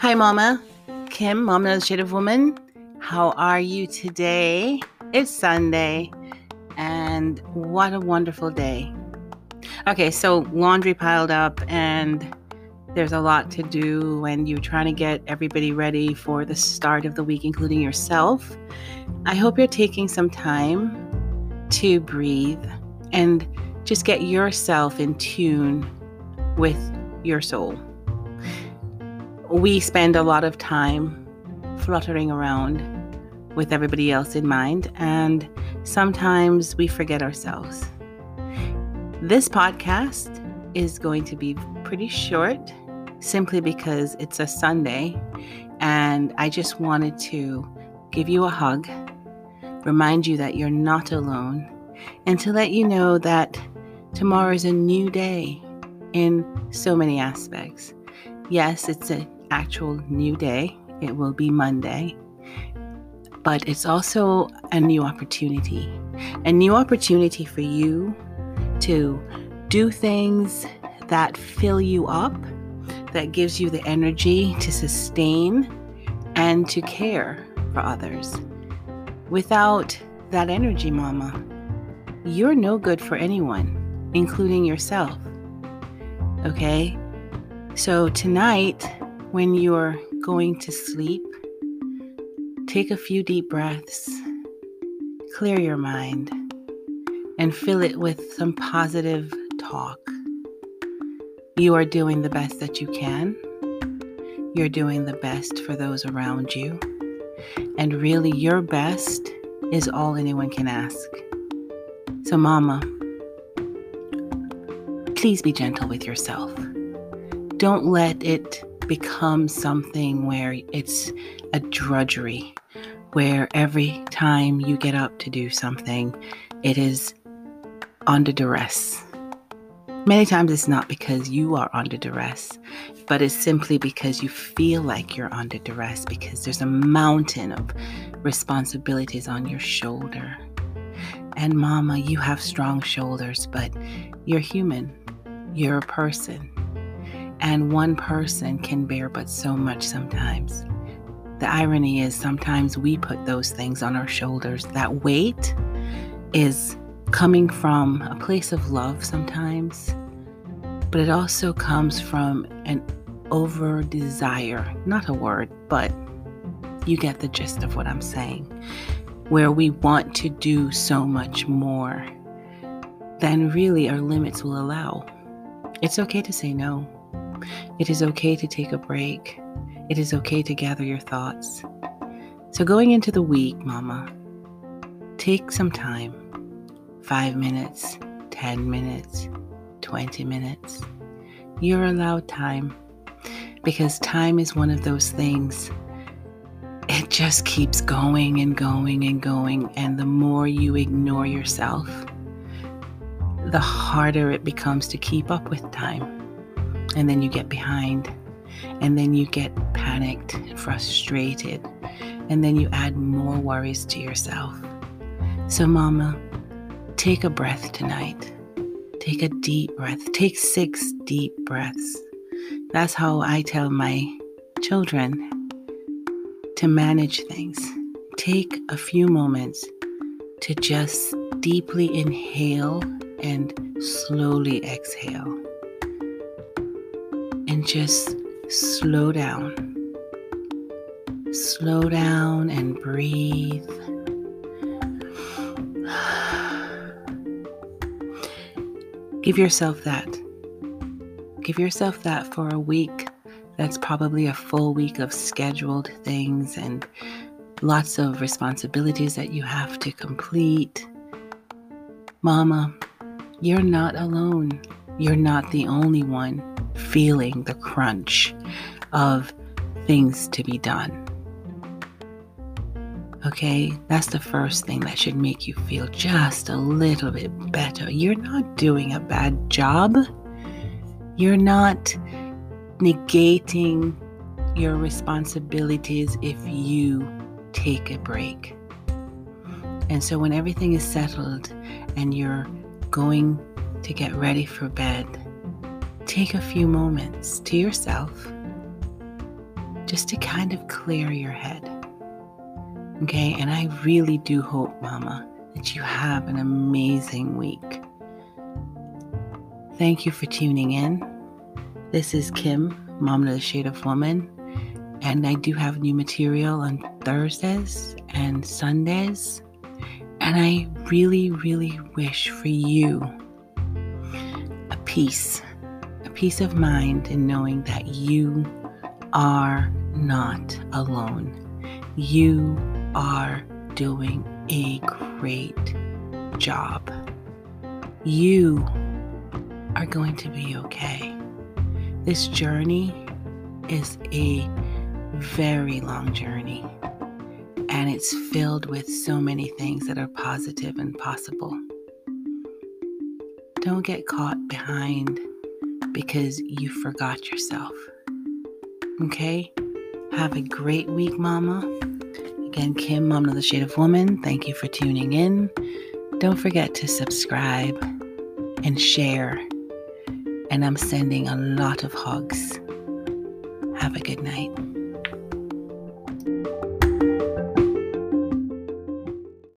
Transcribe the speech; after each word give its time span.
Hi, 0.00 0.14
Mama. 0.14 0.62
Kim, 1.10 1.42
Mama 1.42 1.70
Illustrative 1.70 2.12
Woman. 2.12 2.56
How 3.00 3.32
are 3.32 3.58
you 3.58 3.88
today? 3.88 4.80
It's 5.12 5.28
Sunday, 5.28 6.12
and 6.76 7.40
what 7.52 7.92
a 7.92 7.98
wonderful 7.98 8.48
day. 8.48 8.94
Okay, 9.88 10.12
so 10.12 10.46
laundry 10.52 10.94
piled 10.94 11.32
up, 11.32 11.60
and 11.66 12.32
there's 12.94 13.10
a 13.10 13.18
lot 13.18 13.50
to 13.50 13.64
do 13.64 14.20
when 14.20 14.46
you're 14.46 14.60
trying 14.60 14.86
to 14.86 14.92
get 14.92 15.20
everybody 15.26 15.72
ready 15.72 16.14
for 16.14 16.44
the 16.44 16.54
start 16.54 17.04
of 17.04 17.16
the 17.16 17.24
week, 17.24 17.44
including 17.44 17.80
yourself. 17.80 18.56
I 19.26 19.34
hope 19.34 19.58
you're 19.58 19.66
taking 19.66 20.06
some 20.06 20.30
time 20.30 21.66
to 21.70 21.98
breathe 21.98 22.64
and 23.12 23.44
just 23.82 24.04
get 24.04 24.22
yourself 24.22 25.00
in 25.00 25.16
tune 25.16 25.90
with 26.56 26.78
your 27.24 27.40
soul 27.40 27.76
we 29.50 29.80
spend 29.80 30.14
a 30.14 30.22
lot 30.22 30.44
of 30.44 30.58
time 30.58 31.26
fluttering 31.78 32.30
around 32.30 32.82
with 33.54 33.72
everybody 33.72 34.12
else 34.12 34.36
in 34.36 34.46
mind, 34.46 34.92
and 34.96 35.48
sometimes 35.84 36.76
we 36.76 36.86
forget 36.86 37.22
ourselves. 37.22 37.86
This 39.22 39.48
podcast 39.48 40.44
is 40.74 40.98
going 40.98 41.24
to 41.24 41.36
be 41.36 41.56
pretty 41.82 42.08
short 42.08 42.72
simply 43.20 43.60
because 43.60 44.16
it's 44.20 44.38
a 44.38 44.46
Sunday, 44.46 45.20
and 45.80 46.32
I 46.36 46.50
just 46.50 46.78
wanted 46.78 47.18
to 47.18 47.66
give 48.12 48.28
you 48.28 48.44
a 48.44 48.50
hug, 48.50 48.86
remind 49.84 50.26
you 50.26 50.36
that 50.36 50.56
you're 50.56 50.70
not 50.70 51.10
alone, 51.10 51.68
and 52.26 52.38
to 52.40 52.52
let 52.52 52.70
you 52.70 52.86
know 52.86 53.18
that 53.18 53.58
tomorrow 54.14 54.52
is 54.52 54.64
a 54.64 54.72
new 54.72 55.10
day 55.10 55.60
in 56.12 56.44
so 56.70 56.94
many 56.94 57.18
aspects. 57.18 57.94
Yes, 58.50 58.88
it's 58.88 59.10
a 59.10 59.26
actual 59.50 59.96
new 60.08 60.36
day. 60.36 60.76
It 61.00 61.16
will 61.16 61.32
be 61.32 61.50
Monday. 61.50 62.16
But 63.42 63.68
it's 63.68 63.86
also 63.86 64.48
a 64.72 64.80
new 64.80 65.02
opportunity, 65.02 65.88
a 66.44 66.52
new 66.52 66.74
opportunity 66.74 67.44
for 67.44 67.60
you 67.60 68.14
to 68.80 69.22
do 69.68 69.90
things 69.90 70.66
that 71.06 71.36
fill 71.36 71.80
you 71.80 72.06
up, 72.06 72.34
that 73.12 73.32
gives 73.32 73.60
you 73.60 73.70
the 73.70 73.82
energy 73.86 74.54
to 74.60 74.72
sustain 74.72 75.72
and 76.34 76.68
to 76.68 76.80
care 76.82 77.46
for 77.72 77.80
others. 77.80 78.36
Without 79.30 79.98
that 80.30 80.50
energy, 80.50 80.90
Mama, 80.90 81.42
you're 82.24 82.54
no 82.54 82.76
good 82.76 83.00
for 83.00 83.16
anyone, 83.16 84.10
including 84.14 84.64
yourself. 84.64 85.16
Okay? 86.44 86.98
So 87.74 88.08
tonight, 88.10 88.90
when 89.32 89.54
you're 89.54 89.98
going 90.22 90.58
to 90.58 90.72
sleep, 90.72 91.22
take 92.66 92.90
a 92.90 92.96
few 92.96 93.22
deep 93.22 93.50
breaths, 93.50 94.10
clear 95.36 95.60
your 95.60 95.76
mind, 95.76 96.30
and 97.38 97.54
fill 97.54 97.82
it 97.82 97.98
with 97.98 98.32
some 98.32 98.54
positive 98.54 99.32
talk. 99.60 99.98
You 101.56 101.74
are 101.74 101.84
doing 101.84 102.22
the 102.22 102.30
best 102.30 102.58
that 102.60 102.80
you 102.80 102.86
can. 102.88 103.36
You're 104.54 104.70
doing 104.70 105.04
the 105.04 105.18
best 105.20 105.58
for 105.64 105.76
those 105.76 106.06
around 106.06 106.54
you. 106.54 106.80
And 107.76 107.92
really, 107.94 108.34
your 108.34 108.62
best 108.62 109.30
is 109.72 109.88
all 109.88 110.16
anyone 110.16 110.48
can 110.48 110.68
ask. 110.68 111.08
So, 112.24 112.38
Mama, 112.38 112.80
please 115.16 115.42
be 115.42 115.52
gentle 115.52 115.86
with 115.86 116.06
yourself. 116.06 116.54
Don't 117.58 117.84
let 117.84 118.22
it 118.22 118.64
become 118.88 119.46
something 119.46 120.26
where 120.26 120.56
it's 120.72 121.12
a 121.52 121.60
drudgery, 121.60 122.54
where 123.12 123.46
every 123.54 124.02
time 124.10 124.60
you 124.60 124.76
get 124.76 124.94
up 124.94 125.18
to 125.20 125.30
do 125.30 125.50
something, 125.50 126.14
it 126.62 126.76
is 126.76 127.14
under 128.06 128.32
duress. 128.32 129.04
Many 130.06 130.24
times 130.24 130.50
it's 130.50 130.68
not 130.68 130.88
because 130.88 131.28
you 131.28 131.54
are 131.54 131.68
under 131.74 131.98
duress, 131.98 132.58
but 133.06 133.20
it's 133.20 133.34
simply 133.34 133.76
because 133.76 134.22
you 134.22 134.28
feel 134.28 134.80
like 134.80 135.16
you're 135.16 135.32
under 135.34 135.58
duress 135.58 136.06
because 136.06 136.44
there's 136.44 136.62
a 136.62 136.66
mountain 136.66 137.52
of 137.52 137.70
responsibilities 138.22 139.28
on 139.28 139.46
your 139.46 139.60
shoulder. 139.60 140.36
And 141.36 141.54
mama, 141.54 141.98
you 141.98 142.18
have 142.18 142.40
strong 142.40 142.80
shoulders, 142.80 143.46
but 143.46 143.70
you're 144.24 144.40
human. 144.40 144.90
You're 145.54 145.78
a 145.78 145.82
person. 145.82 146.50
And 147.40 147.72
one 147.72 147.96
person 147.96 148.58
can 148.58 148.86
bear 148.86 149.08
but 149.08 149.30
so 149.30 149.56
much 149.56 149.82
sometimes. 149.82 150.64
The 151.38 151.48
irony 151.48 152.00
is 152.00 152.14
sometimes 152.14 152.76
we 152.76 152.96
put 152.96 153.24
those 153.24 153.52
things 153.52 153.82
on 153.82 153.94
our 153.94 154.08
shoulders. 154.08 154.64
That 154.66 155.04
weight 155.04 155.54
is 156.32 156.76
coming 157.12 157.48
from 157.48 158.02
a 158.02 158.16
place 158.16 158.52
of 158.52 158.70
love 158.70 159.04
sometimes, 159.04 159.94
but 160.90 161.00
it 161.00 161.08
also 161.08 161.52
comes 161.52 162.00
from 162.00 162.44
an 162.64 162.82
over 163.30 163.82
desire. 163.82 164.74
Not 164.84 165.08
a 165.08 165.12
word, 165.12 165.48
but 165.68 165.92
you 166.86 166.96
get 166.96 167.20
the 167.20 167.28
gist 167.28 167.62
of 167.62 167.76
what 167.76 167.86
I'm 167.86 168.02
saying. 168.02 168.44
Where 169.28 169.52
we 169.52 169.70
want 169.70 170.14
to 170.16 170.28
do 170.28 170.72
so 170.72 171.06
much 171.06 171.46
more 171.46 172.04
than 173.20 173.50
really 173.50 173.88
our 173.88 174.00
limits 174.00 174.42
will 174.42 174.58
allow. 174.58 175.06
It's 175.82 175.98
okay 175.98 176.22
to 176.22 176.32
say 176.32 176.52
no. 176.52 176.88
It 177.78 177.90
is 177.90 178.02
okay 178.02 178.36
to 178.36 178.46
take 178.46 178.72
a 178.72 178.78
break. 178.78 179.38
It 179.88 179.98
is 179.98 180.12
okay 180.14 180.42
to 180.42 180.54
gather 180.54 180.84
your 180.84 180.98
thoughts. 180.98 181.62
So, 182.50 182.64
going 182.64 182.90
into 182.90 183.12
the 183.12 183.22
week, 183.22 183.56
Mama, 183.58 184.10
take 185.16 185.50
some 185.50 185.70
time 185.70 186.14
five 187.02 187.36
minutes, 187.36 187.98
10 188.30 188.68
minutes, 188.70 189.28
20 189.80 190.24
minutes. 190.24 190.82
You're 191.60 191.84
allowed 191.84 192.28
time 192.28 192.74
because 193.64 193.98
time 194.00 194.38
is 194.38 194.54
one 194.54 194.70
of 194.70 194.84
those 194.84 195.10
things. 195.10 195.70
It 196.88 197.10
just 197.10 197.44
keeps 197.44 197.80
going 197.80 198.40
and 198.40 198.56
going 198.56 199.04
and 199.04 199.20
going. 199.20 199.70
And 199.76 199.98
the 199.98 200.06
more 200.06 200.46
you 200.46 200.76
ignore 200.76 201.26
yourself, 201.26 201.86
the 203.46 203.58
harder 203.58 204.30
it 204.30 204.44
becomes 204.44 204.88
to 204.88 204.98
keep 204.98 205.30
up 205.30 205.48
with 205.48 205.70
time 205.70 206.17
and 206.96 207.08
then 207.08 207.22
you 207.22 207.28
get 207.28 207.48
behind, 207.48 208.12
and 208.80 208.98
then 208.98 209.14
you 209.14 209.26
get 209.26 209.52
panicked 209.74 210.36
frustrated, 210.56 211.64
and 212.28 212.44
then 212.44 212.56
you 212.56 212.68
add 212.72 212.96
more 212.96 213.36
worries 213.36 213.84
to 213.86 214.00
yourself. 214.00 214.54
So, 215.48 215.66
Mama, 215.66 216.18
take 216.96 217.24
a 217.24 217.30
breath 217.30 217.72
tonight. 217.72 218.32
Take 219.00 219.22
a 219.22 219.28
deep 219.28 219.74
breath. 219.76 220.12
Take 220.12 220.36
six 220.36 220.92
deep 221.04 221.32
breaths. 221.46 221.98
That's 222.72 222.92
how 222.94 223.20
I 223.20 223.42
tell 223.42 223.70
my 223.70 224.06
children 224.62 225.30
to 226.56 226.68
manage 226.68 227.20
things. 227.22 227.58
Take 228.16 228.60
a 228.68 228.76
few 228.76 229.06
moments 229.06 229.64
to 230.42 230.54
just 230.54 231.14
deeply 231.40 231.94
inhale 231.94 232.82
and 233.22 233.52
slowly 233.80 234.62
exhale 234.64 235.38
and 237.58 237.66
just 237.66 238.14
slow 238.48 239.10
down. 239.10 239.52
Slow 241.32 241.88
down 241.88 242.50
and 242.50 242.80
breathe. 242.80 243.66
Give 249.22 249.36
yourself 249.36 249.82
that. 249.82 250.06
Give 251.42 251.58
yourself 251.58 252.04
that 252.04 252.32
for 252.32 252.48
a 252.48 252.60
week. 252.60 253.08
That's 253.56 253.76
probably 253.76 254.26
a 254.26 254.34
full 254.34 254.72
week 254.72 255.00
of 255.00 255.12
scheduled 255.12 255.90
things 256.04 256.56
and 256.56 256.86
lots 257.60 257.98
of 257.98 258.20
responsibilities 258.20 259.16
that 259.16 259.32
you 259.32 259.42
have 259.42 259.80
to 259.80 259.90
complete. 259.90 260.86
Mama, 262.22 262.72
you're 263.40 263.62
not 263.62 263.96
alone. 263.96 264.62
You're 264.98 265.16
not 265.16 265.50
the 265.52 265.66
only 265.66 266.02
one 266.02 266.42
feeling 266.74 267.44
the 267.44 267.54
crunch 267.54 268.34
of 268.92 269.32
things 269.86 270.28
to 270.28 270.42
be 270.42 270.58
done. 270.58 271.04
Okay, 273.26 273.72
that's 273.88 274.08
the 274.08 274.20
first 274.20 274.64
thing 274.64 274.80
that 274.80 274.96
should 274.96 275.16
make 275.16 275.46
you 275.46 275.54
feel 275.54 275.86
just 275.88 276.48
a 276.48 276.56
little 276.56 277.10
bit 277.10 277.30
better. 277.52 277.90
You're 277.90 278.14
not 278.14 278.56
doing 278.56 278.94
a 278.94 279.00
bad 279.00 279.50
job. 279.50 279.96
You're 281.16 281.36
not 281.36 281.84
negating 282.78 283.96
your 284.56 284.76
responsibilities 284.76 286.16
if 286.22 286.36
you 286.46 287.06
take 287.52 287.90
a 287.90 287.98
break. 287.98 288.56
And 289.90 290.02
so, 290.02 290.18
when 290.18 290.32
everything 290.32 290.74
is 290.74 290.84
settled 290.84 291.52
and 291.96 292.14
you're 292.14 292.46
going 292.90 293.38
to 293.82 293.92
get 293.92 294.14
ready 294.14 294.44
for 294.44 294.68
bed, 294.68 295.06
take 296.06 296.34
a 296.34 296.40
few 296.40 296.66
moments 296.66 297.40
to 297.40 297.56
yourself 297.56 298.10
just 299.86 300.08
to 300.08 300.16
kind 300.16 300.52
of 300.52 300.68
clear 300.68 301.10
your 301.10 301.32
head. 301.32 301.64
Okay, 303.02 303.36
and 303.38 303.50
I 303.50 303.66
really 303.84 304.18
do 304.18 304.42
hope, 304.42 304.80
Mama, 304.82 305.26
that 305.54 305.74
you 305.74 305.82
have 305.82 306.28
an 306.28 306.38
amazing 306.38 307.36
week. 307.36 307.82
Thank 309.76 310.04
you 310.04 310.12
for 310.12 310.26
tuning 310.26 310.72
in. 310.72 311.02
This 311.92 312.12
is 312.12 312.30
Kim, 312.32 312.76
Mom 313.00 313.26
of 313.26 313.32
the 313.32 313.40
Shade 313.40 313.66
of 313.66 313.84
Woman, 313.84 314.28
and 315.00 315.26
I 315.26 315.34
do 315.34 315.54
have 315.54 315.78
new 315.78 315.94
material 315.94 316.60
on 316.60 316.84
Thursdays 317.02 317.94
and 318.10 318.44
Sundays. 318.44 319.42
And 320.28 320.36
I 320.36 320.68
really, 320.90 321.30
really 321.30 321.80
wish 321.96 322.28
for 322.28 322.48
you 322.48 323.00
a 324.70 324.76
peace, 324.84 325.40
a 326.04 326.10
peace 326.10 326.42
of 326.42 326.54
mind 326.54 327.08
in 327.08 327.26
knowing 327.26 327.62
that 327.62 327.86
you 327.86 328.44
are 329.14 329.70
not 329.94 330.58
alone. 330.72 331.32
You 331.96 332.58
are 332.94 333.40
doing 333.72 334.22
a 334.50 334.80
great 334.80 335.74
job. 336.36 336.92
You 338.04 338.58
are 339.76 339.86
going 339.86 340.14
to 340.16 340.28
be 340.28 340.54
okay. 340.56 341.16
This 342.04 342.28
journey 342.28 342.92
is 343.70 343.96
a 344.12 344.46
very 345.14 345.80
long 345.80 346.12
journey, 346.12 346.66
and 347.68 347.90
it's 347.90 348.14
filled 348.30 348.66
with 348.66 348.88
so 348.88 349.20
many 349.20 349.48
things 349.58 349.86
that 349.86 349.98
are 349.98 350.08
positive 350.08 350.78
and 350.78 350.96
possible. 350.98 351.58
Don't 353.60 353.84
get 353.84 354.06
caught 354.06 354.48
behind 354.48 355.20
because 355.92 356.38
you 356.40 356.68
forgot 356.68 357.30
yourself. 357.30 357.72
Okay? 359.02 359.52
Have 360.12 360.36
a 360.36 360.40
great 360.40 360.88
week, 360.88 361.18
Mama. 361.18 361.58
Again, 362.46 362.74
Kim, 362.74 363.08
Mom 363.08 363.28
of 363.28 363.34
the 363.34 363.42
Shade 363.42 363.62
of 363.62 363.76
Woman, 363.76 364.22
thank 364.22 364.48
you 364.48 364.54
for 364.54 364.66
tuning 364.68 365.12
in. 365.12 365.50
Don't 366.18 366.36
forget 366.36 366.74
to 366.76 366.88
subscribe 366.88 367.76
and 368.64 368.80
share. 368.80 369.38
And 370.50 370.64
I'm 370.64 370.76
sending 370.76 371.28
a 371.28 371.36
lot 371.36 371.84
of 371.84 371.92
hugs. 371.92 372.56
Have 373.76 373.94
a 373.94 374.00
good 374.00 374.22
night. 374.22 374.67